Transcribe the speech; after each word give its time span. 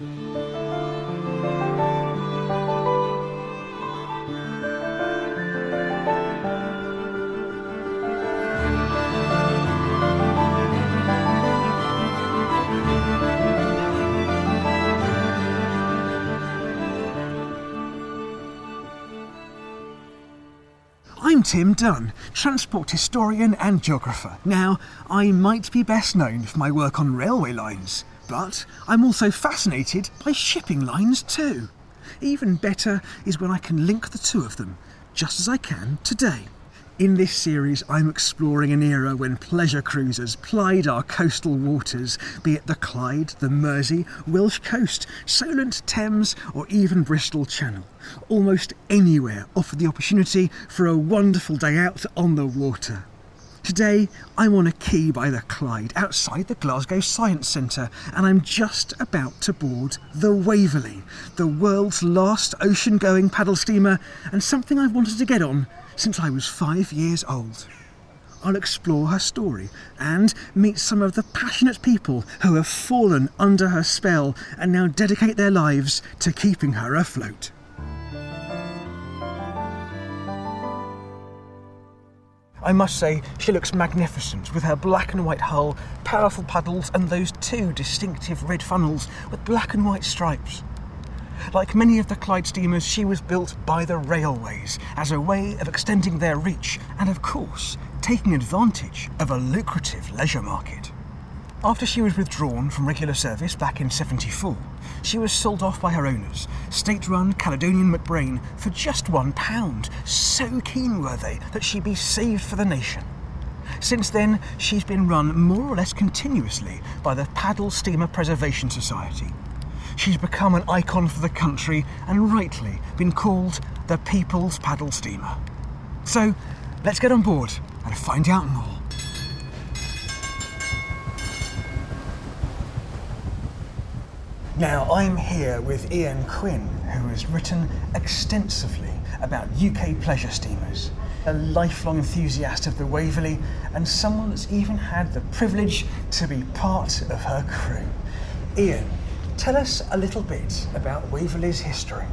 I'm 0.00 0.32
Tim 21.42 21.74
Dunn, 21.74 22.12
transport 22.32 22.90
historian 22.90 23.54
and 23.54 23.82
geographer. 23.82 24.38
Now, 24.44 24.78
I 25.10 25.32
might 25.32 25.70
be 25.70 25.82
best 25.82 26.16
known 26.16 26.42
for 26.42 26.58
my 26.58 26.70
work 26.70 26.98
on 26.98 27.14
railway 27.14 27.52
lines, 27.52 28.04
but 28.32 28.64
I'm 28.88 29.04
also 29.04 29.30
fascinated 29.30 30.08
by 30.24 30.32
shipping 30.32 30.80
lines 30.80 31.22
too. 31.22 31.68
Even 32.22 32.54
better 32.54 33.02
is 33.26 33.38
when 33.38 33.50
I 33.50 33.58
can 33.58 33.86
link 33.86 34.08
the 34.08 34.16
two 34.16 34.42
of 34.42 34.56
them, 34.56 34.78
just 35.12 35.38
as 35.38 35.50
I 35.50 35.58
can 35.58 35.98
today. 36.02 36.44
In 36.98 37.16
this 37.16 37.34
series, 37.34 37.82
I'm 37.90 38.08
exploring 38.08 38.72
an 38.72 38.82
era 38.82 39.14
when 39.14 39.36
pleasure 39.36 39.82
cruisers 39.82 40.36
plied 40.36 40.86
our 40.86 41.02
coastal 41.02 41.56
waters, 41.58 42.18
be 42.42 42.54
it 42.54 42.66
the 42.66 42.74
Clyde, 42.74 43.34
the 43.38 43.50
Mersey, 43.50 44.06
Welsh 44.26 44.60
Coast, 44.60 45.06
Solent, 45.26 45.86
Thames, 45.86 46.34
or 46.54 46.66
even 46.68 47.02
Bristol 47.02 47.44
Channel. 47.44 47.84
Almost 48.30 48.72
anywhere 48.88 49.44
offered 49.54 49.78
the 49.78 49.88
opportunity 49.88 50.50
for 50.70 50.86
a 50.86 50.96
wonderful 50.96 51.56
day 51.56 51.76
out 51.76 52.06
on 52.16 52.36
the 52.36 52.46
water. 52.46 53.04
Today, 53.62 54.08
I'm 54.36 54.56
on 54.56 54.66
a 54.66 54.72
quay 54.72 55.12
by 55.12 55.30
the 55.30 55.40
Clyde 55.42 55.92
outside 55.94 56.48
the 56.48 56.56
Glasgow 56.56 56.98
Science 56.98 57.48
Centre, 57.48 57.90
and 58.12 58.26
I'm 58.26 58.40
just 58.40 58.92
about 59.00 59.40
to 59.42 59.52
board 59.52 59.98
the 60.12 60.34
Waverley, 60.34 61.04
the 61.36 61.46
world's 61.46 62.02
last 62.02 62.56
ocean 62.60 62.98
going 62.98 63.30
paddle 63.30 63.54
steamer, 63.54 64.00
and 64.32 64.42
something 64.42 64.80
I've 64.80 64.96
wanted 64.96 65.16
to 65.16 65.24
get 65.24 65.42
on 65.42 65.68
since 65.94 66.18
I 66.18 66.28
was 66.28 66.48
five 66.48 66.92
years 66.92 67.22
old. 67.28 67.68
I'll 68.44 68.56
explore 68.56 69.06
her 69.06 69.20
story 69.20 69.68
and 69.96 70.34
meet 70.56 70.80
some 70.80 71.00
of 71.00 71.14
the 71.14 71.22
passionate 71.22 71.80
people 71.82 72.24
who 72.42 72.56
have 72.56 72.66
fallen 72.66 73.28
under 73.38 73.68
her 73.68 73.84
spell 73.84 74.34
and 74.58 74.72
now 74.72 74.88
dedicate 74.88 75.36
their 75.36 75.52
lives 75.52 76.02
to 76.18 76.32
keeping 76.32 76.72
her 76.72 76.96
afloat. 76.96 77.52
I 82.64 82.72
must 82.72 82.98
say, 82.98 83.22
she 83.38 83.50
looks 83.50 83.74
magnificent 83.74 84.54
with 84.54 84.62
her 84.62 84.76
black 84.76 85.12
and 85.12 85.26
white 85.26 85.40
hull, 85.40 85.76
powerful 86.04 86.44
paddles, 86.44 86.90
and 86.94 87.08
those 87.08 87.32
two 87.40 87.72
distinctive 87.72 88.48
red 88.48 88.62
funnels 88.62 89.08
with 89.30 89.44
black 89.44 89.74
and 89.74 89.84
white 89.84 90.04
stripes. 90.04 90.62
Like 91.52 91.74
many 91.74 91.98
of 91.98 92.06
the 92.06 92.14
Clyde 92.14 92.46
steamers, 92.46 92.86
she 92.86 93.04
was 93.04 93.20
built 93.20 93.56
by 93.66 93.84
the 93.84 93.98
railways 93.98 94.78
as 94.96 95.10
a 95.10 95.20
way 95.20 95.56
of 95.60 95.66
extending 95.66 96.18
their 96.18 96.36
reach 96.36 96.78
and, 97.00 97.08
of 97.08 97.20
course, 97.20 97.76
taking 98.00 98.32
advantage 98.32 99.10
of 99.18 99.32
a 99.32 99.38
lucrative 99.38 100.12
leisure 100.12 100.42
market. 100.42 100.92
After 101.64 101.84
she 101.84 102.00
was 102.00 102.16
withdrawn 102.16 102.70
from 102.70 102.86
regular 102.86 103.14
service 103.14 103.56
back 103.56 103.80
in 103.80 103.90
74, 103.90 104.56
she 105.02 105.18
was 105.18 105.32
sold 105.32 105.62
off 105.62 105.80
by 105.80 105.92
her 105.92 106.06
owners, 106.06 106.48
state 106.70 107.08
run 107.08 107.32
Caledonian 107.34 107.92
MacBrayne, 107.92 108.40
for 108.56 108.70
just 108.70 109.08
one 109.08 109.32
pound. 109.32 109.90
So 110.04 110.60
keen 110.60 111.02
were 111.02 111.16
they 111.16 111.38
that 111.52 111.64
she 111.64 111.80
be 111.80 111.94
saved 111.94 112.42
for 112.42 112.56
the 112.56 112.64
nation. 112.64 113.04
Since 113.80 114.10
then, 114.10 114.40
she's 114.58 114.84
been 114.84 115.08
run 115.08 115.38
more 115.38 115.72
or 115.72 115.76
less 115.76 115.92
continuously 115.92 116.80
by 117.02 117.14
the 117.14 117.26
Paddle 117.34 117.70
Steamer 117.70 118.06
Preservation 118.06 118.70
Society. 118.70 119.28
She's 119.96 120.16
become 120.16 120.54
an 120.54 120.64
icon 120.68 121.08
for 121.08 121.20
the 121.20 121.28
country 121.28 121.84
and 122.06 122.32
rightly 122.32 122.78
been 122.96 123.12
called 123.12 123.60
the 123.88 123.98
People's 123.98 124.58
Paddle 124.58 124.90
Steamer. 124.90 125.36
So, 126.04 126.34
let's 126.84 126.98
get 126.98 127.12
on 127.12 127.22
board 127.22 127.52
and 127.84 127.96
find 127.96 128.28
out 128.28 128.46
more. 128.46 128.81
Now, 134.62 134.88
I'm 134.92 135.16
here 135.16 135.60
with 135.60 135.92
Ian 135.92 136.22
Quinn, 136.26 136.68
who 136.94 137.08
has 137.08 137.26
written 137.26 137.68
extensively 137.96 138.92
about 139.20 139.48
UK 139.60 140.00
pleasure 140.00 140.30
steamers, 140.30 140.92
a 141.26 141.32
lifelong 141.32 141.96
enthusiast 141.96 142.68
of 142.68 142.78
the 142.78 142.86
Waverley, 142.86 143.40
and 143.74 143.88
someone 143.88 144.28
that's 144.28 144.46
even 144.52 144.78
had 144.78 145.12
the 145.14 145.20
privilege 145.32 145.84
to 146.12 146.28
be 146.28 146.44
part 146.54 147.02
of 147.02 147.22
her 147.22 147.44
crew. 147.50 147.84
Ian, 148.56 148.88
tell 149.36 149.56
us 149.56 149.82
a 149.90 149.98
little 149.98 150.22
bit 150.22 150.68
about 150.76 151.10
Waverley's 151.10 151.58
history. 151.58 152.06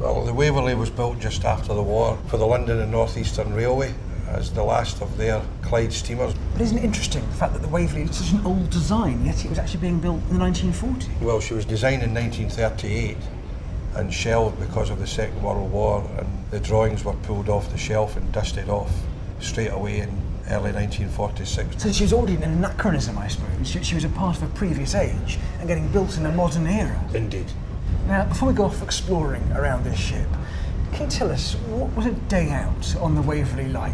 Well, 0.00 0.24
the 0.24 0.34
Waverley 0.34 0.74
was 0.74 0.90
built 0.90 1.20
just 1.20 1.44
after 1.44 1.72
the 1.72 1.84
war 1.84 2.18
for 2.26 2.36
the 2.36 2.48
London 2.48 2.80
and 2.80 2.90
North 2.90 3.16
Eastern 3.16 3.54
Railway 3.54 3.94
as 4.32 4.52
the 4.52 4.62
last 4.62 5.00
of 5.02 5.16
their 5.16 5.42
Clyde 5.62 5.92
steamers. 5.92 6.34
But 6.52 6.62
isn't 6.62 6.78
it 6.78 6.84
interesting 6.84 7.26
the 7.26 7.34
fact 7.34 7.52
that 7.52 7.62
the 7.62 7.68
Waverley 7.68 8.02
is 8.02 8.16
such 8.16 8.32
an 8.32 8.44
old 8.46 8.70
design, 8.70 9.24
yet 9.24 9.44
it 9.44 9.48
was 9.48 9.58
actually 9.58 9.80
being 9.80 10.00
built 10.00 10.20
in 10.30 10.38
the 10.38 10.44
1940s? 10.44 11.20
Well, 11.20 11.40
she 11.40 11.54
was 11.54 11.64
designed 11.64 12.02
in 12.02 12.14
1938 12.14 13.16
and 13.94 14.12
shelved 14.12 14.58
because 14.58 14.90
of 14.90 14.98
the 14.98 15.06
Second 15.06 15.42
World 15.42 15.70
War, 15.70 16.08
and 16.18 16.26
the 16.50 16.60
drawings 16.60 17.04
were 17.04 17.12
pulled 17.12 17.48
off 17.48 17.70
the 17.70 17.78
shelf 17.78 18.16
and 18.16 18.32
dusted 18.32 18.68
off 18.68 18.90
straight 19.40 19.70
away 19.70 20.00
in 20.00 20.08
early 20.48 20.72
1946. 20.72 21.82
So 21.82 21.92
she 21.92 22.04
was 22.04 22.12
already 22.12 22.36
an 22.36 22.44
anachronism, 22.44 23.18
I 23.18 23.28
suppose. 23.28 23.68
She, 23.68 23.82
she 23.82 23.94
was 23.94 24.04
a 24.04 24.08
part 24.08 24.36
of 24.38 24.42
a 24.44 24.54
previous 24.54 24.94
age 24.94 25.38
and 25.58 25.68
getting 25.68 25.88
built 25.88 26.16
in 26.16 26.26
a 26.26 26.32
modern 26.32 26.66
era. 26.66 26.98
Indeed. 27.14 27.52
Now, 28.06 28.24
before 28.24 28.48
we 28.48 28.54
go 28.54 28.64
off 28.64 28.82
exploring 28.82 29.52
around 29.52 29.84
this 29.84 29.98
ship, 29.98 30.26
can 30.92 31.04
you 31.04 31.10
tell 31.10 31.30
us 31.30 31.54
what 31.54 31.94
was 31.94 32.06
a 32.06 32.12
day 32.12 32.50
out 32.50 32.96
on 32.96 33.14
the 33.14 33.22
Waverley 33.22 33.68
like? 33.68 33.92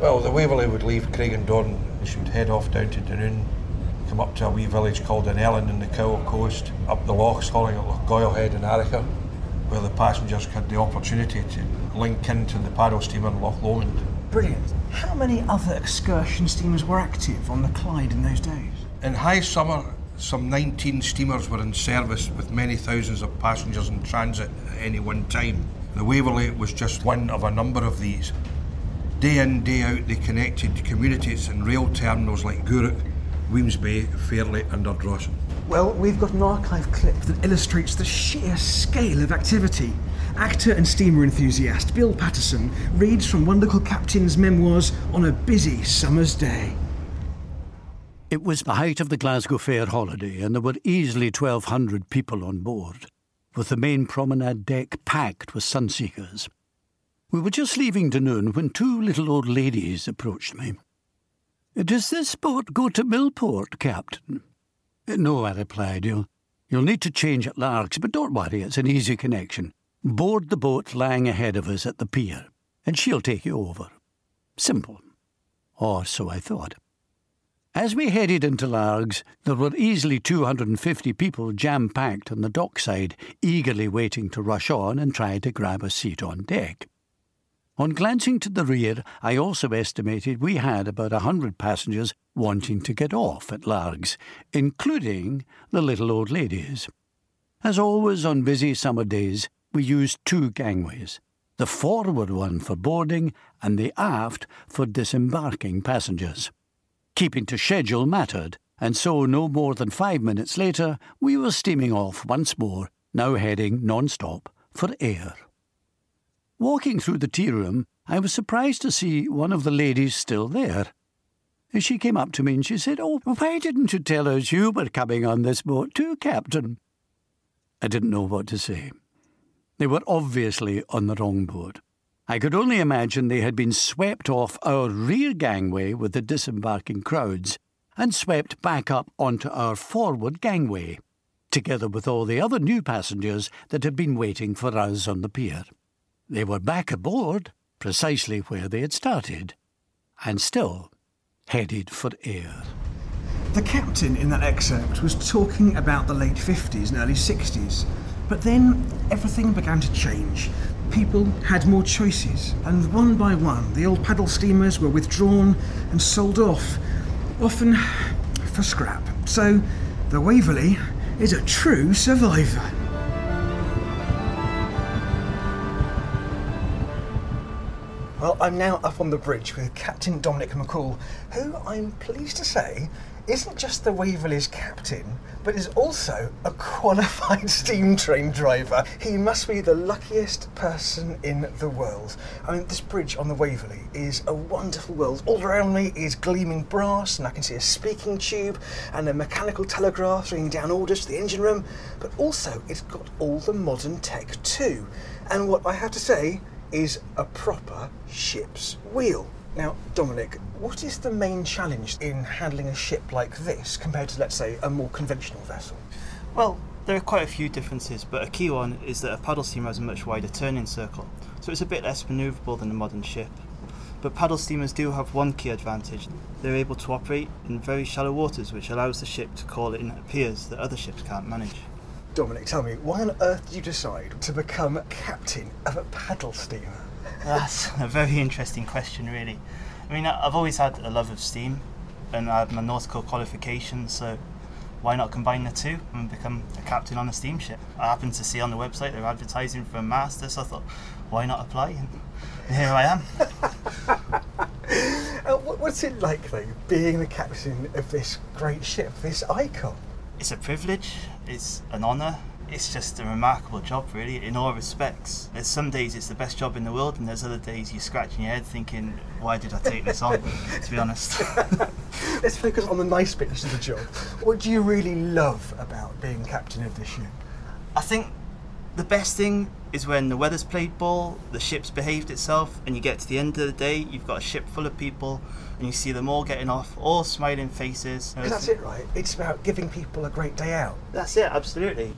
Well, 0.00 0.20
the 0.20 0.30
Waverley 0.30 0.66
would 0.66 0.82
leave 0.82 1.10
Craigendoran. 1.12 1.78
She 2.04 2.18
would 2.18 2.28
head 2.28 2.50
off 2.50 2.70
down 2.70 2.90
to 2.90 3.00
Dunoon, 3.00 3.44
come 4.08 4.20
up 4.20 4.34
to 4.36 4.46
a 4.46 4.50
wee 4.50 4.66
village 4.66 5.04
called 5.04 5.26
Dunellen 5.26 5.70
in 5.70 5.78
the 5.78 5.86
Cowal 5.86 6.22
Coast, 6.26 6.72
up 6.88 7.06
the 7.06 7.14
lochs 7.14 7.48
calling 7.48 7.76
it 7.76 7.80
Lochgoilhead 7.80 8.54
and 8.54 8.64
Arrochar, 8.64 9.04
where 9.68 9.80
the 9.80 9.90
passengers 9.90 10.46
had 10.46 10.68
the 10.68 10.76
opportunity 10.76 11.42
to 11.42 11.98
link 11.98 12.28
into 12.28 12.58
the 12.58 12.70
paddle 12.72 13.00
steamer 13.00 13.30
Loch 13.30 13.62
Lomond. 13.62 13.98
Brilliant. 14.30 14.72
How 14.90 15.14
many 15.14 15.42
other 15.48 15.74
excursion 15.74 16.48
steamers 16.48 16.84
were 16.84 16.98
active 16.98 17.50
on 17.50 17.62
the 17.62 17.68
Clyde 17.68 18.12
in 18.12 18.22
those 18.22 18.40
days? 18.40 18.72
In 19.02 19.14
high 19.14 19.40
summer, 19.40 19.94
some 20.16 20.50
19 20.50 21.02
steamers 21.02 21.48
were 21.48 21.62
in 21.62 21.72
service 21.72 22.30
with 22.30 22.50
many 22.50 22.76
thousands 22.76 23.22
of 23.22 23.38
passengers 23.38 23.88
in 23.88 24.02
transit 24.02 24.50
at 24.72 24.78
any 24.78 24.98
one 24.98 25.24
time. 25.26 25.64
The 25.94 26.04
Waverley 26.04 26.50
was 26.50 26.72
just 26.72 27.04
one 27.04 27.30
of 27.30 27.44
a 27.44 27.50
number 27.50 27.84
of 27.84 28.00
these. 28.00 28.32
Day 29.24 29.38
in, 29.38 29.64
day 29.64 29.80
out, 29.80 30.06
they 30.06 30.16
connected 30.16 30.84
communities 30.84 31.48
and 31.48 31.66
rail 31.66 31.88
terminals 31.94 32.44
like 32.44 32.62
Gourock, 32.66 33.00
Wemyss 33.50 33.80
Bay, 33.80 34.02
Fairlie, 34.02 34.66
and 34.70 34.86
Ardrossan. 34.86 35.32
Well, 35.66 35.94
we've 35.94 36.20
got 36.20 36.34
an 36.34 36.42
archive 36.42 36.92
clip 36.92 37.14
that 37.22 37.42
illustrates 37.42 37.94
the 37.94 38.04
sheer 38.04 38.54
scale 38.58 39.22
of 39.22 39.32
activity. 39.32 39.94
Actor 40.36 40.72
and 40.72 40.86
steamer 40.86 41.24
enthusiast 41.24 41.94
Bill 41.94 42.12
Paterson 42.14 42.70
reads 42.98 43.26
from 43.26 43.46
one 43.46 43.60
local 43.60 43.80
captain's 43.80 44.36
memoirs 44.36 44.92
on 45.14 45.24
a 45.24 45.32
busy 45.32 45.82
summer's 45.84 46.34
day. 46.34 46.76
It 48.28 48.42
was 48.42 48.60
the 48.60 48.74
height 48.74 49.00
of 49.00 49.08
the 49.08 49.16
Glasgow 49.16 49.56
Fair 49.56 49.86
holiday, 49.86 50.42
and 50.42 50.54
there 50.54 50.60
were 50.60 50.74
easily 50.84 51.28
1,200 51.28 52.10
people 52.10 52.44
on 52.44 52.58
board, 52.58 53.06
with 53.56 53.70
the 53.70 53.78
main 53.78 54.04
promenade 54.04 54.66
deck 54.66 55.02
packed 55.06 55.54
with 55.54 55.64
sunseekers. 55.64 56.46
We 57.34 57.40
were 57.40 57.50
just 57.50 57.76
leaving 57.76 58.12
Dunoon 58.12 58.54
when 58.54 58.70
two 58.70 59.02
little 59.02 59.28
old 59.28 59.48
ladies 59.48 60.06
approached 60.06 60.54
me. 60.54 60.74
Does 61.74 62.08
this 62.08 62.36
boat 62.36 62.72
go 62.72 62.88
to 62.90 63.02
Millport, 63.02 63.80
Captain? 63.80 64.44
No, 65.08 65.44
I 65.44 65.50
replied. 65.50 66.04
You'll, 66.04 66.26
you'll 66.68 66.82
need 66.82 67.00
to 67.00 67.10
change 67.10 67.48
at 67.48 67.58
Largs, 67.58 67.98
but 67.98 68.12
don't 68.12 68.32
worry, 68.32 68.62
it's 68.62 68.78
an 68.78 68.86
easy 68.86 69.16
connection. 69.16 69.72
Board 70.04 70.48
the 70.48 70.56
boat 70.56 70.94
lying 70.94 71.26
ahead 71.26 71.56
of 71.56 71.66
us 71.66 71.86
at 71.86 71.98
the 71.98 72.06
pier, 72.06 72.46
and 72.86 72.96
she'll 72.96 73.20
take 73.20 73.44
you 73.44 73.58
over. 73.58 73.88
Simple. 74.56 75.00
Or 75.74 76.04
so 76.04 76.30
I 76.30 76.38
thought. 76.38 76.76
As 77.74 77.96
we 77.96 78.10
headed 78.10 78.44
into 78.44 78.68
Largs, 78.68 79.24
there 79.42 79.56
were 79.56 79.74
easily 79.74 80.20
250 80.20 81.12
people 81.14 81.50
jam 81.50 81.88
packed 81.88 82.30
on 82.30 82.42
the 82.42 82.48
dockside, 82.48 83.16
eagerly 83.42 83.88
waiting 83.88 84.30
to 84.30 84.40
rush 84.40 84.70
on 84.70 85.00
and 85.00 85.12
try 85.12 85.40
to 85.40 85.50
grab 85.50 85.82
a 85.82 85.90
seat 85.90 86.22
on 86.22 86.44
deck. 86.44 86.86
On 87.76 87.90
glancing 87.90 88.38
to 88.38 88.48
the 88.48 88.64
rear, 88.64 89.02
I 89.20 89.36
also 89.36 89.68
estimated 89.70 90.40
we 90.40 90.56
had 90.56 90.86
about 90.86 91.12
a 91.12 91.20
hundred 91.20 91.58
passengers 91.58 92.14
wanting 92.36 92.80
to 92.82 92.94
get 92.94 93.12
off 93.12 93.52
at 93.52 93.66
Largs, 93.66 94.16
including 94.52 95.44
the 95.72 95.82
little 95.82 96.12
old 96.12 96.30
ladies. 96.30 96.88
As 97.64 97.76
always 97.76 98.24
on 98.24 98.42
busy 98.42 98.74
summer 98.74 99.04
days, 99.04 99.48
we 99.72 99.82
used 99.82 100.18
two 100.24 100.50
gangways 100.50 101.20
the 101.56 101.66
forward 101.66 102.30
one 102.30 102.58
for 102.58 102.74
boarding 102.74 103.32
and 103.62 103.78
the 103.78 103.92
aft 103.96 104.46
for 104.68 104.86
disembarking 104.86 105.80
passengers. 105.82 106.50
Keeping 107.14 107.46
to 107.46 107.56
schedule 107.56 108.06
mattered, 108.06 108.58
and 108.80 108.96
so 108.96 109.24
no 109.24 109.48
more 109.48 109.74
than 109.74 109.88
five 109.88 110.20
minutes 110.20 110.58
later, 110.58 110.98
we 111.20 111.36
were 111.36 111.52
steaming 111.52 111.92
off 111.92 112.24
once 112.24 112.58
more, 112.58 112.90
now 113.12 113.36
heading 113.36 113.86
non 113.86 114.08
stop 114.08 114.52
for 114.72 114.88
Ayr. 115.00 115.34
Walking 116.64 116.98
through 116.98 117.18
the 117.18 117.28
tea 117.28 117.50
room, 117.50 117.86
I 118.06 118.18
was 118.18 118.32
surprised 118.32 118.80
to 118.80 118.90
see 118.90 119.28
one 119.28 119.52
of 119.52 119.64
the 119.64 119.70
ladies 119.70 120.16
still 120.16 120.48
there. 120.48 120.86
She 121.78 121.98
came 121.98 122.16
up 122.16 122.32
to 122.32 122.42
me 122.42 122.54
and 122.54 122.64
she 122.64 122.78
said, 122.78 122.98
Oh, 122.98 123.20
why 123.24 123.58
didn't 123.58 123.92
you 123.92 123.98
tell 123.98 124.26
us 124.26 124.50
you 124.50 124.70
were 124.70 124.88
coming 124.88 125.26
on 125.26 125.42
this 125.42 125.60
boat 125.60 125.94
too, 125.94 126.16
Captain? 126.16 126.78
I 127.82 127.88
didn't 127.88 128.08
know 128.08 128.22
what 128.22 128.46
to 128.46 128.56
say. 128.56 128.92
They 129.76 129.86
were 129.86 130.00
obviously 130.06 130.82
on 130.88 131.06
the 131.06 131.14
wrong 131.16 131.44
boat. 131.44 131.80
I 132.28 132.38
could 132.38 132.54
only 132.54 132.80
imagine 132.80 133.28
they 133.28 133.42
had 133.42 133.54
been 133.54 133.74
swept 133.74 134.30
off 134.30 134.56
our 134.62 134.88
rear 134.88 135.34
gangway 135.34 135.92
with 135.92 136.12
the 136.12 136.22
disembarking 136.22 137.02
crowds 137.02 137.58
and 137.98 138.14
swept 138.14 138.62
back 138.62 138.90
up 138.90 139.12
onto 139.18 139.50
our 139.50 139.76
forward 139.76 140.40
gangway, 140.40 140.98
together 141.50 141.88
with 141.88 142.08
all 142.08 142.24
the 142.24 142.40
other 142.40 142.58
new 142.58 142.80
passengers 142.80 143.50
that 143.68 143.84
had 143.84 143.94
been 143.94 144.16
waiting 144.16 144.54
for 144.54 144.74
us 144.78 145.06
on 145.06 145.20
the 145.20 145.28
pier. 145.28 145.64
They 146.28 146.44
were 146.44 146.58
back 146.58 146.90
aboard, 146.90 147.52
precisely 147.78 148.38
where 148.38 148.66
they 148.66 148.80
had 148.80 148.94
started, 148.94 149.54
and 150.24 150.40
still 150.40 150.90
headed 151.48 151.90
for 151.90 152.10
Ayr. 152.24 152.62
The 153.52 153.60
captain 153.60 154.16
in 154.16 154.30
that 154.30 154.42
excerpt 154.42 155.02
was 155.02 155.30
talking 155.30 155.76
about 155.76 156.06
the 156.06 156.14
late 156.14 156.36
50s 156.36 156.88
and 156.88 156.98
early 156.98 157.12
60s, 157.12 157.84
but 158.26 158.40
then 158.40 158.86
everything 159.10 159.52
began 159.52 159.80
to 159.80 159.92
change. 159.92 160.48
People 160.90 161.26
had 161.46 161.66
more 161.66 161.82
choices, 161.82 162.54
and 162.64 162.90
one 162.92 163.16
by 163.16 163.34
one, 163.34 163.74
the 163.74 163.84
old 163.84 164.02
paddle 164.02 164.26
steamers 164.26 164.80
were 164.80 164.88
withdrawn 164.88 165.54
and 165.90 166.00
sold 166.00 166.38
off, 166.38 166.78
often 167.42 167.76
for 168.54 168.62
scrap. 168.62 169.02
So, 169.26 169.60
the 170.08 170.20
Waverley 170.22 170.78
is 171.20 171.34
a 171.34 171.42
true 171.42 171.92
survivor. 171.92 172.83
Well, 178.24 178.38
I'm 178.40 178.56
now 178.56 178.80
up 178.82 179.02
on 179.02 179.10
the 179.10 179.18
bridge 179.18 179.54
with 179.54 179.74
Captain 179.74 180.18
Dominic 180.18 180.52
McCall, 180.52 180.98
who 181.32 181.54
I'm 181.66 181.92
pleased 181.92 182.38
to 182.38 182.44
say 182.46 182.88
isn't 183.26 183.58
just 183.58 183.84
the 183.84 183.92
Waverley's 183.92 184.46
captain, 184.46 185.18
but 185.42 185.54
is 185.54 185.68
also 185.68 186.32
a 186.46 186.50
qualified 186.52 187.50
steam 187.50 187.96
train 187.96 188.30
driver. 188.30 188.82
He 188.98 189.18
must 189.18 189.46
be 189.46 189.60
the 189.60 189.74
luckiest 189.74 190.54
person 190.54 191.18
in 191.22 191.52
the 191.58 191.68
world. 191.68 192.16
I 192.48 192.52
mean, 192.52 192.66
this 192.66 192.80
bridge 192.80 193.14
on 193.18 193.28
the 193.28 193.34
Waverley 193.34 193.80
is 193.92 194.22
a 194.26 194.32
wonderful 194.32 194.94
world. 194.94 195.22
All 195.26 195.42
around 195.42 195.74
me 195.74 195.92
is 195.94 196.14
gleaming 196.14 196.62
brass, 196.62 197.18
and 197.18 197.28
I 197.28 197.30
can 197.30 197.42
see 197.42 197.56
a 197.56 197.60
speaking 197.60 198.16
tube 198.16 198.58
and 198.94 199.06
a 199.06 199.12
mechanical 199.12 199.66
telegraph 199.66 200.32
ringing 200.32 200.48
down 200.48 200.70
orders 200.70 201.02
to 201.02 201.12
the 201.12 201.18
engine 201.18 201.42
room, 201.42 201.62
but 202.00 202.10
also 202.18 202.62
it's 202.70 202.80
got 202.80 203.06
all 203.18 203.38
the 203.40 203.52
modern 203.52 204.00
tech 204.00 204.42
too. 204.42 204.86
And 205.30 205.46
what 205.46 205.66
I 205.66 205.74
have 205.74 205.90
to 205.90 206.00
say 206.00 206.40
is 206.74 206.98
a 207.16 207.24
proper 207.24 207.88
ship's 208.10 208.74
wheel. 208.92 209.26
Now, 209.56 209.76
Dominic, 209.94 210.40
what 210.58 210.82
is 210.82 210.98
the 210.98 211.10
main 211.10 211.44
challenge 211.44 211.96
in 212.00 212.24
handling 212.24 212.66
a 212.66 212.74
ship 212.74 213.12
like 213.12 213.38
this 213.38 213.76
compared 213.76 214.08
to, 214.10 214.20
let's 214.20 214.34
say, 214.34 214.58
a 214.62 214.68
more 214.68 214.88
conventional 214.88 215.40
vessel? 215.42 215.76
Well, 216.34 216.58
there 216.86 216.96
are 216.96 217.00
quite 217.00 217.22
a 217.22 217.28
few 217.28 217.48
differences, 217.48 218.04
but 218.04 218.24
a 218.24 218.30
key 218.30 218.50
one 218.50 218.78
is 218.84 219.00
that 219.02 219.12
a 219.12 219.18
paddle 219.18 219.44
steamer 219.44 219.68
has 219.68 219.78
a 219.78 219.82
much 219.82 220.04
wider 220.04 220.26
turning 220.26 220.66
circle, 220.66 221.08
so 221.40 221.52
it's 221.52 221.60
a 221.60 221.66
bit 221.66 221.84
less 221.84 222.02
manoeuvrable 222.04 222.58
than 222.58 222.72
a 222.72 222.74
modern 222.74 223.02
ship. 223.02 223.30
But 224.02 224.16
paddle 224.16 224.36
steamers 224.36 224.72
do 224.72 224.90
have 224.90 225.14
one 225.14 225.32
key 225.32 225.50
advantage 225.50 226.08
they're 226.42 226.54
able 226.54 226.74
to 226.74 226.92
operate 226.92 227.28
in 227.48 227.58
very 227.58 227.84
shallow 227.84 228.12
waters, 228.12 228.52
which 228.52 228.68
allows 228.68 229.00
the 229.00 229.06
ship 229.06 229.34
to 229.36 229.44
call 229.44 229.72
in 229.72 229.90
at 229.90 230.08
piers 230.08 230.48
that 230.48 230.58
other 230.58 230.76
ships 230.76 231.00
can't 231.00 231.26
manage. 231.26 231.56
Dominic, 232.14 232.46
tell 232.46 232.62
me, 232.62 232.74
why 232.74 233.00
on 233.00 233.16
earth 233.20 233.44
did 233.46 233.56
you 233.56 233.60
decide 233.60 234.22
to 234.22 234.32
become 234.32 234.80
captain 234.88 235.50
of 235.66 235.76
a 235.76 235.82
paddle 235.86 236.32
steamer? 236.32 236.80
That's 237.24 237.70
a 237.80 237.88
very 237.88 238.20
interesting 238.20 238.66
question, 238.66 239.06
really. 239.06 239.36
I 239.90 239.92
mean, 239.92 240.06
I've 240.06 240.36
always 240.36 240.58
had 240.58 240.78
a 240.78 240.90
love 240.90 241.10
of 241.10 241.18
steam, 241.18 241.60
and 242.12 242.30
I 242.30 242.38
have 242.38 242.52
my 242.52 242.62
nautical 242.62 243.02
qualifications, 243.02 243.92
so 243.92 244.16
why 244.80 244.94
not 244.94 245.10
combine 245.10 245.42
the 245.42 245.50
two 245.50 245.78
and 245.92 246.08
become 246.08 246.44
a 246.56 246.62
captain 246.62 246.98
on 246.98 247.08
a 247.08 247.12
steamship? 247.12 247.58
I 247.80 247.86
happened 247.86 248.14
to 248.14 248.22
see 248.22 248.40
on 248.40 248.52
the 248.52 248.56
website 248.56 248.92
they're 248.92 249.04
advertising 249.04 249.64
for 249.64 249.78
a 249.78 249.82
master, 249.82 250.28
so 250.28 250.42
I 250.42 250.44
thought, 250.44 250.62
why 251.10 251.26
not 251.26 251.40
apply? 251.40 251.70
And 251.70 252.56
here 252.56 252.68
I 252.68 252.82
am. 252.84 253.02
uh, 255.26 255.36
what's 255.38 255.82
it 255.82 255.98
like, 255.98 256.30
though, 256.30 256.46
being 256.68 257.00
the 257.00 257.06
captain 257.06 257.70
of 257.74 257.90
this 257.90 258.18
great 258.36 258.64
ship, 258.64 258.92
this 259.02 259.24
icon? 259.24 259.74
It's 260.20 260.30
a 260.30 260.36
privilege, 260.36 260.94
it's 261.26 261.62
an 261.72 261.84
honour, 261.84 262.18
it's 262.50 262.72
just 262.72 263.00
a 263.00 263.04
remarkable 263.04 263.60
job, 263.60 263.86
really, 263.94 264.24
in 264.24 264.36
all 264.36 264.52
respects. 264.52 265.28
There's 265.32 265.46
some 265.46 265.70
days 265.70 265.94
it's 265.94 266.08
the 266.08 266.14
best 266.14 266.38
job 266.38 266.56
in 266.56 266.64
the 266.64 266.72
world, 266.72 266.98
and 266.98 267.08
there's 267.08 267.24
other 267.24 267.38
days 267.38 267.72
you're 267.72 267.80
scratching 267.80 268.24
your 268.24 268.34
head 268.34 268.44
thinking, 268.44 268.98
why 269.20 269.38
did 269.38 269.54
I 269.54 269.58
take 269.58 269.84
this 269.84 270.02
on, 270.02 270.22
to 270.62 270.70
be 270.70 270.78
honest. 270.78 271.20
Let's 272.22 272.36
focus 272.36 272.66
on 272.66 272.78
the 272.78 272.84
nice 272.84 273.14
bits 273.14 273.44
of 273.44 273.52
the 273.52 273.58
job. 273.58 273.78
What 274.22 274.38
do 274.38 274.50
you 274.50 274.60
really 274.60 274.94
love 274.94 275.54
about 275.58 276.00
being 276.00 276.24
captain 276.24 276.64
of 276.64 276.76
this 276.76 276.88
ship? 276.88 277.04
I 277.76 277.80
think 277.80 278.06
the 278.76 278.84
best 278.84 279.16
thing 279.16 279.50
is 279.72 279.86
when 279.86 280.08
the 280.08 280.16
weather's 280.16 280.44
played 280.44 280.76
ball, 280.78 281.18
the 281.32 281.40
ship's 281.40 281.70
behaved 281.70 282.10
itself, 282.10 282.60
and 282.66 282.74
you 282.74 282.82
get 282.82 282.98
to 283.00 283.08
the 283.08 283.18
end 283.18 283.38
of 283.38 283.46
the 283.46 283.52
day, 283.52 283.76
you've 283.76 284.06
got 284.06 284.18
a 284.18 284.20
ship 284.20 284.48
full 284.48 284.66
of 284.66 284.76
people, 284.76 285.20
and 285.58 285.66
you 285.66 285.72
see 285.72 285.92
them 285.92 286.08
all 286.08 286.24
getting 286.24 286.48
off, 286.48 286.76
all 286.78 287.04
smiling 287.04 287.48
faces. 287.48 288.14
That's 288.14 288.48
it, 288.48 288.60
right? 288.60 288.84
It's 288.94 289.14
about 289.14 289.42
giving 289.44 289.68
people 289.68 290.04
a 290.04 290.10
great 290.10 290.36
day 290.36 290.52
out. 290.52 290.76
That's 290.92 291.16
it, 291.16 291.30
absolutely. 291.30 291.92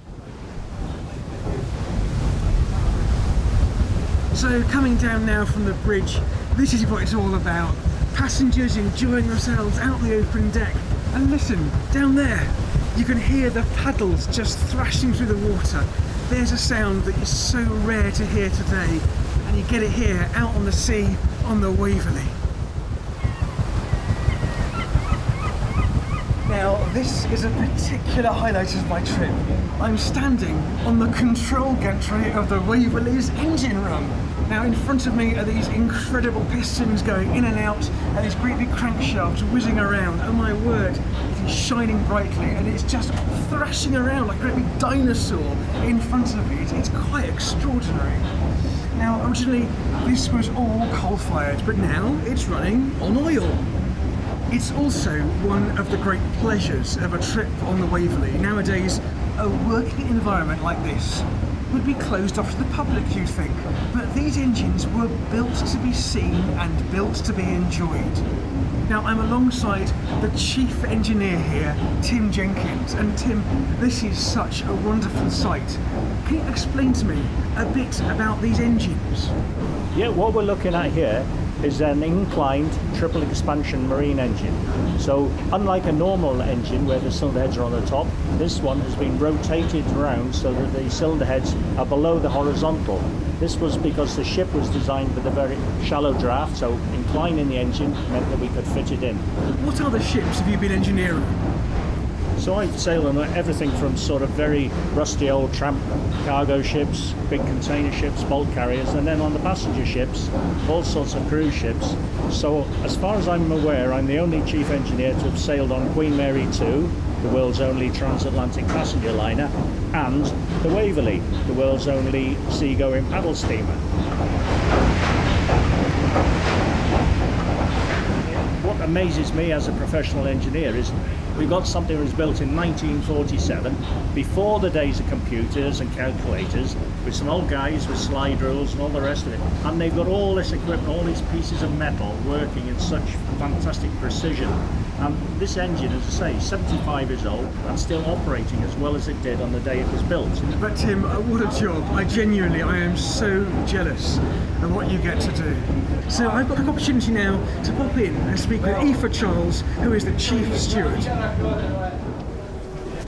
So, 4.34 4.62
coming 4.64 4.96
down 4.96 5.24
now 5.24 5.46
from 5.46 5.64
the 5.64 5.72
bridge, 5.72 6.18
this 6.56 6.74
is 6.74 6.86
what 6.86 7.02
it's 7.02 7.14
all 7.14 7.34
about. 7.36 7.74
Passengers 8.14 8.76
enjoying 8.76 9.26
themselves 9.28 9.78
out 9.78 9.98
the 10.02 10.16
open 10.16 10.50
deck. 10.50 10.74
And 11.14 11.30
listen, 11.30 11.70
down 11.92 12.14
there, 12.14 12.46
you 12.96 13.04
can 13.04 13.18
hear 13.18 13.48
the 13.48 13.62
paddles 13.76 14.26
just 14.34 14.58
thrashing 14.58 15.14
through 15.14 15.26
the 15.26 15.52
water. 15.52 15.82
There's 16.28 16.50
a 16.50 16.58
sound 16.58 17.04
that 17.04 17.16
is 17.18 17.34
so 17.34 17.62
rare 17.62 18.10
to 18.10 18.26
hear 18.26 18.50
today, 18.50 19.00
and 19.46 19.56
you 19.56 19.62
get 19.64 19.84
it 19.84 19.92
here 19.92 20.28
out 20.34 20.52
on 20.56 20.64
the 20.64 20.72
sea 20.72 21.16
on 21.44 21.60
the 21.60 21.70
Waverley. 21.70 22.26
Now, 26.48 26.84
this 26.92 27.26
is 27.26 27.44
a 27.44 27.50
particular 27.50 28.30
highlight 28.30 28.74
of 28.74 28.88
my 28.88 29.04
trip. 29.04 29.30
I'm 29.80 29.96
standing 29.96 30.56
on 30.84 30.98
the 30.98 31.12
control 31.12 31.74
gantry 31.74 32.32
of 32.32 32.48
the 32.48 32.60
Waverley's 32.62 33.30
engine 33.30 33.84
room. 33.84 34.10
Now 34.48 34.64
in 34.64 34.74
front 34.74 35.06
of 35.06 35.16
me 35.16 35.36
are 35.36 35.44
these 35.44 35.68
incredible 35.68 36.44
pistons 36.50 37.02
going 37.02 37.34
in 37.34 37.44
and 37.44 37.58
out 37.58 37.88
and 38.14 38.24
these 38.24 38.36
great 38.36 38.58
big 38.58 38.68
crankshafts 38.70 39.42
whizzing 39.52 39.78
around. 39.78 40.20
Oh 40.22 40.32
my 40.32 40.52
word, 40.52 40.98
shining 41.48 42.02
brightly 42.04 42.50
and 42.50 42.66
it's 42.68 42.82
just 42.82 43.12
thrashing 43.48 43.96
around 43.96 44.26
like 44.26 44.38
a 44.38 44.40
great 44.40 44.56
big 44.56 44.78
dinosaur 44.78 45.56
in 45.84 46.00
front 46.00 46.34
of 46.34 46.48
me. 46.50 46.58
It's, 46.58 46.72
it's 46.72 46.88
quite 46.88 47.28
extraordinary. 47.28 48.18
Now 48.96 49.26
originally 49.26 49.68
this 50.04 50.28
was 50.30 50.48
all 50.50 50.88
coal-fired 50.94 51.64
but 51.64 51.76
now 51.76 52.18
it's 52.24 52.46
running 52.46 52.94
on 53.00 53.16
oil. 53.16 53.48
It's 54.52 54.72
also 54.72 55.20
one 55.46 55.76
of 55.78 55.90
the 55.90 55.96
great 55.98 56.22
pleasures 56.40 56.96
of 56.96 57.14
a 57.14 57.18
trip 57.18 57.50
on 57.64 57.80
the 57.80 57.86
Waverley. 57.86 58.32
Nowadays, 58.38 59.00
a 59.38 59.48
working 59.68 60.06
environment 60.08 60.62
like 60.62 60.80
this 60.84 61.22
would 61.72 61.84
be 61.84 61.94
closed 61.94 62.38
off 62.38 62.50
to 62.52 62.56
the 62.56 62.74
public, 62.74 63.04
you'd 63.14 63.28
think. 63.28 63.52
But 63.92 64.14
these 64.14 64.38
engines 64.38 64.86
were 64.86 65.08
built 65.30 65.54
to 65.54 65.78
be 65.78 65.92
seen 65.92 66.34
and 66.34 66.90
built 66.92 67.16
to 67.16 67.32
be 67.32 67.42
enjoyed. 67.42 68.16
Now, 68.88 69.02
I'm 69.02 69.18
alongside 69.18 69.88
the 70.22 70.30
chief 70.38 70.84
engineer 70.84 71.36
here, 71.40 71.76
Tim 72.02 72.30
Jenkins. 72.30 72.94
And 72.94 73.18
Tim, 73.18 73.42
this 73.80 74.04
is 74.04 74.16
such 74.16 74.62
a 74.62 74.72
wonderful 74.72 75.28
sight. 75.28 75.76
Can 76.26 76.36
you 76.36 76.48
explain 76.48 76.92
to 76.92 77.04
me 77.04 77.20
a 77.56 77.64
bit 77.64 77.98
about 78.02 78.40
these 78.40 78.60
engines? 78.60 79.26
Yeah, 79.96 80.10
what 80.10 80.34
we're 80.34 80.42
looking 80.42 80.72
at 80.76 80.92
here 80.92 81.26
is 81.64 81.80
an 81.80 82.04
inclined 82.04 82.70
triple 82.94 83.24
expansion 83.24 83.88
marine 83.88 84.20
engine. 84.20 84.54
So 85.00 85.32
unlike 85.52 85.86
a 85.86 85.92
normal 85.92 86.40
engine 86.40 86.86
where 86.86 87.00
the 87.00 87.10
cylinder 87.10 87.40
heads 87.40 87.58
are 87.58 87.64
on 87.64 87.72
the 87.72 87.84
top, 87.86 88.06
this 88.38 88.60
one 88.60 88.80
has 88.82 88.94
been 88.94 89.18
rotated 89.18 89.84
around 89.96 90.32
so 90.32 90.52
that 90.52 90.72
the 90.72 90.88
cylinder 90.92 91.24
heads 91.24 91.56
are 91.76 91.86
below 91.86 92.20
the 92.20 92.28
horizontal. 92.28 93.02
This 93.38 93.56
was 93.56 93.76
because 93.76 94.16
the 94.16 94.24
ship 94.24 94.50
was 94.54 94.70
designed 94.70 95.14
with 95.14 95.26
a 95.26 95.30
very 95.30 95.58
shallow 95.84 96.14
draft, 96.14 96.56
so 96.56 96.72
inclining 96.94 97.48
the 97.48 97.58
engine 97.58 97.92
meant 98.10 98.28
that 98.30 98.38
we 98.38 98.48
could 98.48 98.66
fit 98.68 98.90
it 98.90 99.02
in. 99.02 99.16
What 99.66 99.78
other 99.82 100.00
ships 100.00 100.40
have 100.40 100.48
you 100.48 100.56
been 100.56 100.72
engineering? 100.72 101.22
So 102.38 102.54
I've 102.54 102.78
sailed 102.78 103.06
on 103.06 103.18
everything 103.34 103.70
from 103.72 103.96
sort 103.98 104.22
of 104.22 104.30
very 104.30 104.68
rusty 104.94 105.30
old 105.30 105.52
tramp 105.52 105.78
cargo 106.24 106.62
ships, 106.62 107.12
big 107.28 107.40
container 107.40 107.92
ships, 107.92 108.24
bulk 108.24 108.50
carriers, 108.54 108.88
and 108.94 109.06
then 109.06 109.20
on 109.20 109.34
the 109.34 109.38
passenger 109.40 109.84
ships, 109.84 110.30
all 110.68 110.82
sorts 110.82 111.14
of 111.14 111.26
cruise 111.28 111.54
ships. 111.54 111.94
So 112.30 112.64
as 112.84 112.96
far 112.96 113.16
as 113.16 113.28
I'm 113.28 113.52
aware, 113.52 113.92
I'm 113.92 114.06
the 114.06 114.18
only 114.18 114.42
chief 114.50 114.70
engineer 114.70 115.12
to 115.12 115.20
have 115.20 115.38
sailed 115.38 115.72
on 115.72 115.92
Queen 115.92 116.16
Mary 116.16 116.46
2, 116.52 116.90
the 117.26 117.34
world's 117.34 117.60
only 117.60 117.90
transatlantic 117.90 118.64
passenger 118.68 119.10
liner, 119.10 119.50
and 119.94 120.24
the 120.62 120.68
Waverley, 120.68 121.18
the 121.48 121.52
world's 121.54 121.88
only 121.88 122.36
seagoing 122.50 123.04
paddle 123.06 123.34
steamer. 123.34 123.66
What 128.62 128.80
amazes 128.82 129.32
me 129.32 129.50
as 129.50 129.66
a 129.66 129.72
professional 129.72 130.28
engineer 130.28 130.76
is 130.76 130.92
we've 131.36 131.50
got 131.50 131.66
something 131.66 131.96
that 131.96 132.02
was 132.02 132.12
built 132.12 132.40
in 132.40 132.54
1947, 132.54 133.76
before 134.14 134.60
the 134.60 134.70
days 134.70 135.00
of 135.00 135.08
computers 135.08 135.80
and 135.80 135.92
calculators, 135.94 136.76
with 137.06 137.14
some 137.14 137.28
old 137.28 137.48
guys 137.48 137.86
with 137.86 137.96
slide 137.96 138.40
rules 138.42 138.72
and 138.72 138.82
all 138.82 138.88
the 138.88 139.00
rest 139.00 139.26
of 139.26 139.32
it. 139.32 139.40
And 139.64 139.80
they've 139.80 139.94
got 139.94 140.08
all 140.08 140.34
this 140.34 140.50
equipment, 140.50 140.88
all 140.88 141.04
these 141.04 141.22
pieces 141.30 141.62
of 141.62 141.72
metal 141.78 142.12
working 142.26 142.66
in 142.66 142.78
such 142.80 143.04
fantastic 143.38 143.92
precision. 144.00 144.52
And 144.98 145.16
this 145.38 145.56
engine, 145.56 145.92
as 145.92 146.20
I 146.20 146.32
say, 146.32 146.40
75 146.40 147.10
years 147.10 147.24
old 147.24 147.44
and 147.44 147.78
still 147.78 148.04
operating 148.06 148.60
as 148.64 148.74
well 148.76 148.96
as 148.96 149.06
it 149.06 149.22
did 149.22 149.40
on 149.40 149.52
the 149.52 149.60
day 149.60 149.78
it 149.78 149.92
was 149.92 150.02
built. 150.02 150.28
But 150.60 150.76
Tim, 150.76 151.04
what 151.30 151.42
a 151.42 151.60
job. 151.60 151.84
I 151.92 152.02
genuinely, 152.02 152.62
I 152.62 152.78
am 152.78 152.96
so 152.96 153.44
jealous 153.66 154.18
of 154.62 154.74
what 154.74 154.90
you 154.90 154.98
get 154.98 155.20
to 155.20 155.32
do. 155.32 155.56
So 156.10 156.28
I've 156.28 156.48
got 156.48 156.58
an 156.58 156.68
opportunity 156.68 157.12
now 157.12 157.36
to 157.62 157.72
pop 157.74 157.96
in 157.98 158.16
and 158.16 158.40
speak 158.40 158.62
with 158.62 158.76
Aoife 158.76 159.12
Charles, 159.12 159.60
who 159.76 159.92
is 159.92 160.04
the 160.04 160.16
chief 160.18 160.52
steward. 160.58 161.00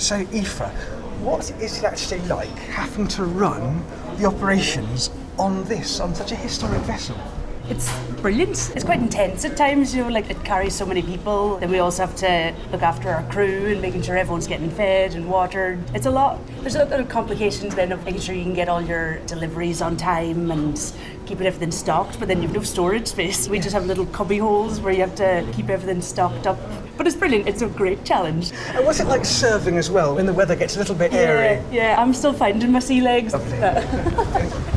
So 0.00 0.24
Aoife, 0.32 0.97
what 1.20 1.50
is 1.60 1.78
it 1.78 1.84
actually 1.84 2.20
like 2.22 2.48
having 2.48 3.08
to 3.08 3.24
run 3.24 3.84
the 4.16 4.26
operations 4.26 5.10
on 5.38 5.64
this, 5.64 6.00
on 6.00 6.14
such 6.14 6.32
a 6.32 6.36
historic 6.36 6.80
vessel? 6.82 7.16
It's 7.68 7.92
brilliant. 8.22 8.72
It's 8.74 8.84
quite 8.84 9.00
intense 9.00 9.44
at 9.44 9.56
times, 9.56 9.94
you 9.94 10.02
know, 10.02 10.08
like 10.08 10.30
it 10.30 10.42
carries 10.42 10.74
so 10.74 10.86
many 10.86 11.02
people. 11.02 11.58
Then 11.58 11.70
we 11.70 11.80
also 11.80 12.06
have 12.06 12.16
to 12.16 12.54
look 12.72 12.82
after 12.82 13.10
our 13.10 13.22
crew 13.24 13.72
and 13.72 13.82
making 13.82 14.02
sure 14.02 14.16
everyone's 14.16 14.46
getting 14.46 14.70
fed 14.70 15.14
and 15.14 15.28
watered. 15.28 15.78
It's 15.94 16.06
a 16.06 16.10
lot. 16.10 16.38
There's 16.60 16.76
a 16.76 16.84
lot 16.84 16.98
of 16.98 17.08
complications 17.10 17.74
then 17.74 17.92
of 17.92 18.02
making 18.06 18.22
sure 18.22 18.34
you 18.34 18.42
can 18.42 18.54
get 18.54 18.70
all 18.70 18.80
your 18.80 19.18
deliveries 19.26 19.82
on 19.82 19.98
time 19.98 20.50
and 20.50 20.80
keeping 21.26 21.46
everything 21.46 21.70
stocked, 21.70 22.18
but 22.18 22.26
then 22.26 22.40
you've 22.40 22.54
no 22.54 22.62
storage 22.62 23.06
space. 23.06 23.48
We 23.48 23.58
just 23.58 23.74
have 23.74 23.84
little 23.84 24.06
cubby 24.06 24.38
holes 24.38 24.80
where 24.80 24.92
you 24.92 25.00
have 25.00 25.14
to 25.16 25.46
keep 25.52 25.68
everything 25.68 26.00
stocked 26.00 26.46
up. 26.46 26.58
But 26.98 27.06
it's 27.06 27.16
brilliant. 27.16 27.48
It's 27.48 27.62
a 27.62 27.68
great 27.68 28.04
challenge. 28.04 28.52
And 28.74 28.84
what's 28.84 29.00
it 29.00 29.06
like 29.06 29.24
serving 29.24 29.78
as 29.78 29.90
well 29.90 30.16
when 30.16 30.26
the 30.26 30.34
weather 30.34 30.56
gets 30.56 30.76
a 30.76 30.78
little 30.80 30.96
bit 30.96 31.14
airy? 31.14 31.62
Yeah, 31.72 31.92
yeah. 31.94 32.02
I'm 32.02 32.12
still 32.12 32.32
finding 32.32 32.72
my 32.72 32.80
sea 32.80 33.00
legs. 33.00 33.32
Uh. 33.34 34.64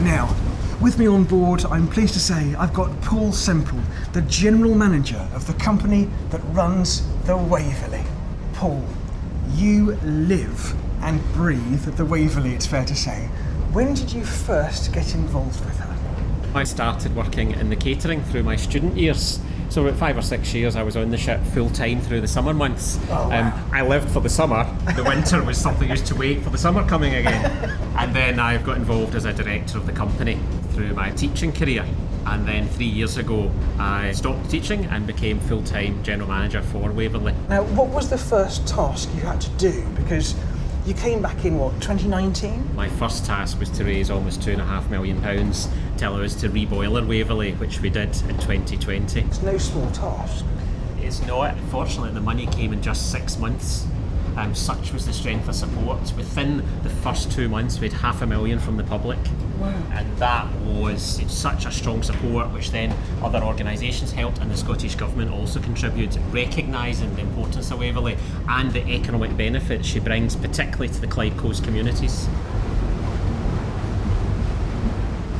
Now, 0.00 0.34
with 0.80 0.98
me 0.98 1.06
on 1.06 1.24
board, 1.24 1.66
I'm 1.66 1.86
pleased 1.86 2.14
to 2.14 2.20
say 2.20 2.54
I've 2.54 2.72
got 2.72 2.98
Paul 3.02 3.32
Semple, 3.32 3.78
the 4.14 4.22
general 4.22 4.74
manager 4.74 5.28
of 5.34 5.46
the 5.46 5.52
company 5.52 6.08
that 6.30 6.40
runs 6.52 7.06
the 7.26 7.36
Waverley. 7.36 8.02
Paul, 8.54 8.82
you 9.56 9.92
live 10.02 10.74
and 11.02 11.22
breathe 11.34 11.82
the 11.82 12.06
Waverley, 12.06 12.54
it's 12.54 12.66
fair 12.66 12.86
to 12.86 12.96
say. 12.96 13.28
When 13.72 13.92
did 13.92 14.10
you 14.10 14.24
first 14.24 14.94
get 14.94 15.14
involved 15.14 15.62
with 15.66 15.78
her? 15.80 15.96
I 16.54 16.64
started 16.64 17.14
working 17.14 17.50
in 17.50 17.68
the 17.68 17.76
catering 17.76 18.22
through 18.22 18.44
my 18.44 18.56
student 18.56 18.96
years. 18.96 19.38
So 19.70 19.86
about 19.86 20.00
five 20.00 20.18
or 20.18 20.22
six 20.22 20.52
years, 20.52 20.74
I 20.74 20.82
was 20.82 20.96
on 20.96 21.10
the 21.10 21.16
ship 21.16 21.40
full 21.54 21.70
time 21.70 22.00
through 22.00 22.22
the 22.22 22.28
summer 22.28 22.52
months. 22.52 22.98
Oh, 23.08 23.28
wow. 23.28 23.40
um, 23.40 23.70
I 23.72 23.82
lived 23.82 24.10
for 24.10 24.18
the 24.18 24.28
summer. 24.28 24.64
The 24.96 25.04
winter 25.04 25.44
was 25.44 25.58
something 25.58 25.88
I 25.88 25.92
used 25.92 26.06
to 26.06 26.16
wait 26.16 26.42
for 26.42 26.50
the 26.50 26.58
summer 26.58 26.84
coming 26.88 27.14
again. 27.14 27.44
and 27.96 28.12
then 28.12 28.40
I've 28.40 28.64
got 28.64 28.78
involved 28.78 29.14
as 29.14 29.26
a 29.26 29.32
director 29.32 29.78
of 29.78 29.86
the 29.86 29.92
company 29.92 30.40
through 30.72 30.92
my 30.94 31.10
teaching 31.10 31.52
career. 31.52 31.86
And 32.26 32.48
then 32.48 32.68
three 32.70 32.86
years 32.86 33.16
ago, 33.16 33.48
I 33.78 34.10
stopped 34.10 34.50
teaching 34.50 34.86
and 34.86 35.06
became 35.06 35.38
full 35.38 35.62
time 35.62 36.02
general 36.02 36.28
manager 36.28 36.62
for 36.62 36.90
Waverley. 36.90 37.34
Now, 37.48 37.62
what 37.62 37.90
was 37.90 38.10
the 38.10 38.18
first 38.18 38.66
task 38.66 39.08
you 39.14 39.20
had 39.20 39.40
to 39.40 39.50
do? 39.50 39.86
Because 39.94 40.34
you 40.86 40.94
came 40.94 41.20
back 41.20 41.44
in 41.44 41.58
what, 41.58 41.74
2019? 41.74 42.74
My 42.74 42.88
first 42.88 43.26
task 43.26 43.58
was 43.58 43.68
to 43.70 43.84
raise 43.84 44.10
almost 44.10 44.42
two 44.42 44.52
and 44.52 44.60
a 44.60 44.64
half 44.64 44.88
million 44.90 45.20
pounds 45.20 45.68
to 45.98 46.08
allow 46.08 46.22
us 46.22 46.34
to 46.36 46.48
reboiler 46.48 47.06
Waverley, 47.06 47.52
which 47.52 47.80
we 47.80 47.90
did 47.90 48.08
in 48.22 48.38
2020. 48.38 49.20
It's 49.20 49.42
no 49.42 49.58
small 49.58 49.90
task. 49.90 50.44
It's 51.00 51.22
not. 51.22 51.56
Fortunately, 51.70 52.12
the 52.12 52.20
money 52.20 52.46
came 52.46 52.72
in 52.72 52.82
just 52.82 53.10
six 53.12 53.38
months. 53.38 53.86
Um, 54.36 54.54
such 54.54 54.92
was 54.92 55.06
the 55.06 55.12
strength 55.12 55.48
of 55.48 55.54
support. 55.54 56.00
Within 56.16 56.64
the 56.82 56.90
first 56.90 57.30
two 57.30 57.48
months, 57.48 57.78
we 57.80 57.88
had 57.88 58.00
half 58.00 58.22
a 58.22 58.26
million 58.26 58.58
from 58.58 58.76
the 58.76 58.84
public. 58.84 59.18
And 59.62 60.16
that 60.18 60.50
was 60.62 61.20
such 61.28 61.66
a 61.66 61.72
strong 61.72 62.02
support, 62.02 62.50
which 62.50 62.70
then 62.70 62.94
other 63.22 63.42
organisations 63.42 64.12
helped, 64.12 64.38
and 64.38 64.50
the 64.50 64.56
Scottish 64.56 64.94
Government 64.94 65.30
also 65.30 65.60
contributed, 65.60 66.22
recognising 66.32 67.14
the 67.16 67.22
importance 67.22 67.70
of 67.70 67.78
Waverley 67.78 68.16
and 68.48 68.72
the 68.72 68.86
economic 68.88 69.36
benefits 69.36 69.86
she 69.86 69.98
brings, 69.98 70.36
particularly 70.36 70.88
to 70.88 71.00
the 71.00 71.06
Clyde 71.06 71.36
Coast 71.36 71.64
communities. 71.64 72.28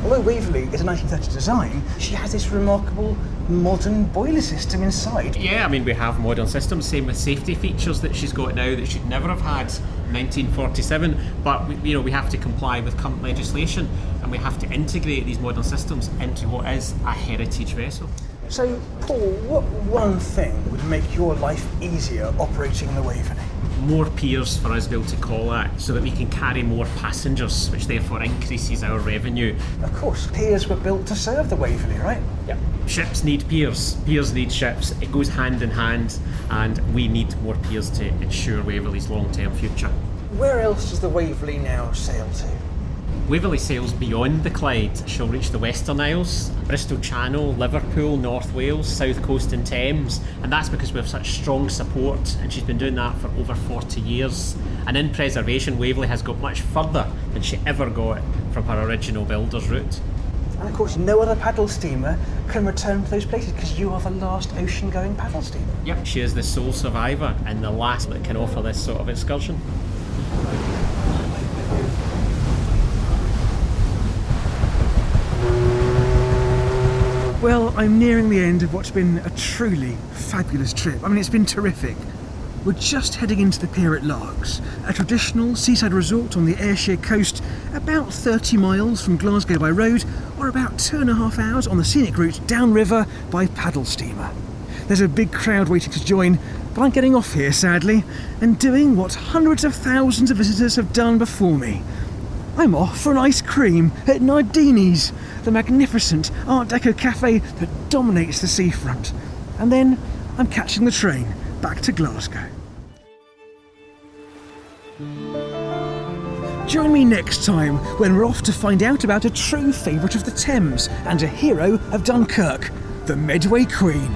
Although 0.03 0.21
Waverley 0.21 0.63
is 0.73 0.81
a 0.81 0.85
1930 0.85 1.31
design, 1.31 1.83
she 1.99 2.15
has 2.15 2.31
this 2.31 2.49
remarkable 2.49 3.15
modern 3.51 4.05
boiler 4.05 4.41
system 4.41 4.83
inside. 4.83 5.35
Yeah, 5.35 5.65
I 5.65 5.67
mean, 5.67 5.85
we 5.85 5.93
have 5.93 6.19
modern 6.19 6.47
systems, 6.47 6.87
same 6.87 7.05
with 7.05 7.17
safety 7.17 7.53
features 7.53 8.01
that 8.01 8.15
she's 8.15 8.33
got 8.33 8.55
now 8.55 8.75
that 8.75 8.87
she'd 8.87 9.05
never 9.07 9.27
have 9.27 9.41
had 9.41 9.67
in 10.07 10.13
1947. 10.13 11.17
But, 11.43 11.67
we, 11.67 11.75
you 11.89 11.93
know, 11.93 12.01
we 12.01 12.11
have 12.11 12.29
to 12.29 12.37
comply 12.37 12.79
with 12.79 12.97
current 12.97 13.21
legislation 13.21 13.87
and 14.21 14.31
we 14.31 14.37
have 14.37 14.57
to 14.59 14.71
integrate 14.71 15.25
these 15.25 15.39
modern 15.39 15.63
systems 15.63 16.09
into 16.19 16.47
what 16.47 16.67
is 16.73 16.93
a 17.05 17.11
heritage 17.11 17.73
vessel. 17.73 18.09
So, 18.49 18.81
Paul, 19.01 19.31
what 19.47 19.63
one 19.63 20.19
thing 20.19 20.71
would 20.71 20.83
make 20.85 21.15
your 21.15 21.35
life 21.35 21.65
easier 21.81 22.33
operating 22.39 22.93
the 22.95 23.01
Waverley? 23.01 23.40
More 23.81 24.05
piers 24.11 24.57
for 24.57 24.71
us 24.71 24.83
to 24.85 24.91
be 24.91 24.95
able 24.95 25.07
to 25.07 25.17
call 25.17 25.51
at 25.51 25.81
so 25.81 25.91
that 25.93 26.03
we 26.03 26.11
can 26.11 26.29
carry 26.29 26.61
more 26.61 26.85
passengers, 26.97 27.69
which 27.71 27.87
therefore 27.87 28.21
increases 28.21 28.83
our 28.83 28.99
revenue. 28.99 29.57
Of 29.81 29.93
course, 29.95 30.27
piers 30.27 30.67
were 30.67 30.75
built 30.75 31.07
to 31.07 31.15
serve 31.15 31.49
the 31.49 31.55
Waverley, 31.55 31.97
right? 31.97 32.21
Yep. 32.47 32.59
Ships 32.85 33.23
need 33.23 33.47
piers, 33.47 33.95
piers 34.05 34.33
need 34.33 34.51
ships. 34.51 34.91
It 35.01 35.11
goes 35.11 35.29
hand 35.29 35.63
in 35.63 35.71
hand, 35.71 36.19
and 36.51 36.93
we 36.93 37.07
need 37.07 37.35
more 37.41 37.55
piers 37.55 37.89
to 37.91 38.07
ensure 38.07 38.61
Waverley's 38.61 39.09
long 39.09 39.31
term 39.31 39.51
future. 39.55 39.89
Where 40.37 40.59
else 40.59 40.91
does 40.91 40.99
the 40.99 41.09
Waverley 41.09 41.57
now 41.57 41.91
sail 41.91 42.29
to? 42.29 42.60
Waverley 43.31 43.59
sails 43.59 43.93
beyond 43.93 44.43
the 44.43 44.49
Clyde. 44.49 45.07
She'll 45.09 45.25
reach 45.25 45.51
the 45.51 45.57
Western 45.57 46.01
Isles, 46.01 46.49
Bristol 46.67 46.99
Channel, 46.99 47.53
Liverpool, 47.53 48.17
North 48.17 48.53
Wales, 48.53 48.89
South 48.89 49.21
Coast 49.21 49.53
and 49.53 49.65
Thames, 49.65 50.19
and 50.43 50.51
that's 50.51 50.67
because 50.67 50.91
we 50.91 50.97
have 50.97 51.07
such 51.07 51.31
strong 51.31 51.69
support 51.69 52.35
and 52.41 52.51
she's 52.51 52.65
been 52.65 52.77
doing 52.77 52.95
that 52.95 53.17
for 53.19 53.29
over 53.39 53.55
40 53.55 54.01
years. 54.01 54.57
And 54.85 54.97
in 54.97 55.11
preservation, 55.11 55.77
Waverley 55.77 56.09
has 56.09 56.21
got 56.21 56.39
much 56.39 56.59
further 56.59 57.09
than 57.31 57.41
she 57.41 57.57
ever 57.65 57.89
got 57.89 58.21
from 58.51 58.65
her 58.65 58.81
original 58.81 59.23
builder's 59.23 59.69
route. 59.69 60.01
And 60.59 60.67
of 60.67 60.75
course, 60.75 60.97
no 60.97 61.21
other 61.21 61.37
paddle 61.37 61.69
steamer 61.69 62.19
can 62.49 62.65
return 62.65 63.01
to 63.05 63.11
those 63.11 63.25
places 63.25 63.53
because 63.53 63.79
you 63.79 63.91
are 63.91 64.01
the 64.01 64.11
last 64.11 64.53
ocean 64.57 64.89
going 64.89 65.15
paddle 65.15 65.41
steamer. 65.41 65.73
Yep, 65.85 66.05
she 66.05 66.19
is 66.19 66.33
the 66.33 66.43
sole 66.43 66.73
survivor 66.73 67.33
and 67.45 67.63
the 67.63 67.71
last 67.71 68.09
that 68.09 68.25
can 68.25 68.35
offer 68.35 68.61
this 68.61 68.83
sort 68.83 68.99
of 68.99 69.07
excursion. 69.07 69.57
Well, 77.41 77.73
I'm 77.75 77.97
nearing 77.97 78.29
the 78.29 78.39
end 78.39 78.61
of 78.61 78.71
what's 78.71 78.91
been 78.91 79.17
a 79.17 79.31
truly 79.31 79.97
fabulous 80.11 80.73
trip. 80.73 81.03
I 81.03 81.07
mean, 81.07 81.17
it's 81.17 81.27
been 81.27 81.47
terrific. 81.47 81.97
We're 82.63 82.73
just 82.73 83.15
heading 83.15 83.39
into 83.39 83.57
the 83.59 83.65
pier 83.65 83.95
at 83.95 84.03
Largs, 84.03 84.61
a 84.85 84.93
traditional 84.93 85.55
seaside 85.55 85.91
resort 85.91 86.37
on 86.37 86.45
the 86.45 86.55
Ayrshire 86.63 86.97
coast, 86.97 87.41
about 87.73 88.13
30 88.13 88.57
miles 88.57 89.03
from 89.03 89.17
Glasgow 89.17 89.57
by 89.57 89.71
road, 89.71 90.05
or 90.37 90.49
about 90.49 90.77
two 90.77 91.01
and 91.01 91.09
a 91.09 91.15
half 91.15 91.39
hours 91.39 91.65
on 91.65 91.77
the 91.77 91.83
scenic 91.83 92.15
route 92.15 92.39
downriver 92.45 93.07
by 93.31 93.47
paddle 93.47 93.85
steamer. 93.85 94.31
There's 94.85 95.01
a 95.01 95.07
big 95.07 95.31
crowd 95.31 95.67
waiting 95.67 95.91
to 95.93 96.05
join, 96.05 96.37
but 96.75 96.83
I'm 96.83 96.91
getting 96.91 97.15
off 97.15 97.33
here, 97.33 97.53
sadly, 97.53 98.03
and 98.39 98.59
doing 98.59 98.95
what 98.95 99.15
hundreds 99.15 99.63
of 99.63 99.73
thousands 99.73 100.29
of 100.29 100.37
visitors 100.37 100.75
have 100.75 100.93
done 100.93 101.17
before 101.17 101.57
me. 101.57 101.81
I'm 102.55 102.75
off 102.75 103.01
for 103.01 103.11
an 103.11 103.17
ice 103.17 103.41
cream 103.41 103.93
at 104.05 104.21
Nardini's, 104.21 105.11
the 105.43 105.51
magnificent 105.51 106.31
Art 106.47 106.69
Deco 106.69 106.97
cafe 106.97 107.39
that 107.39 107.89
dominates 107.89 108.41
the 108.41 108.47
seafront. 108.47 109.13
And 109.59 109.71
then 109.71 109.99
I'm 110.37 110.47
catching 110.47 110.85
the 110.85 110.91
train 110.91 111.27
back 111.61 111.81
to 111.81 111.91
Glasgow. 111.91 112.47
Join 116.67 116.93
me 116.93 117.03
next 117.03 117.45
time 117.45 117.77
when 117.99 118.15
we're 118.15 118.25
off 118.25 118.41
to 118.43 118.53
find 118.53 118.81
out 118.81 119.03
about 119.03 119.25
a 119.25 119.29
true 119.29 119.73
favourite 119.73 120.15
of 120.15 120.23
the 120.23 120.31
Thames 120.31 120.87
and 121.05 121.21
a 121.21 121.27
hero 121.27 121.73
of 121.91 122.03
Dunkirk, 122.03 122.71
the 123.07 123.15
Medway 123.15 123.65
Queen. 123.65 124.09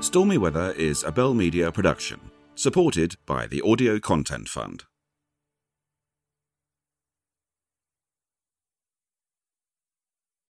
Stormy 0.00 0.38
Weather 0.38 0.72
is 0.72 1.04
a 1.04 1.12
Bell 1.12 1.34
Media 1.34 1.70
production 1.70 2.31
supported 2.54 3.16
by 3.26 3.46
the 3.46 3.62
Audio 3.62 3.98
Content 3.98 4.48
Fund. 4.48 4.84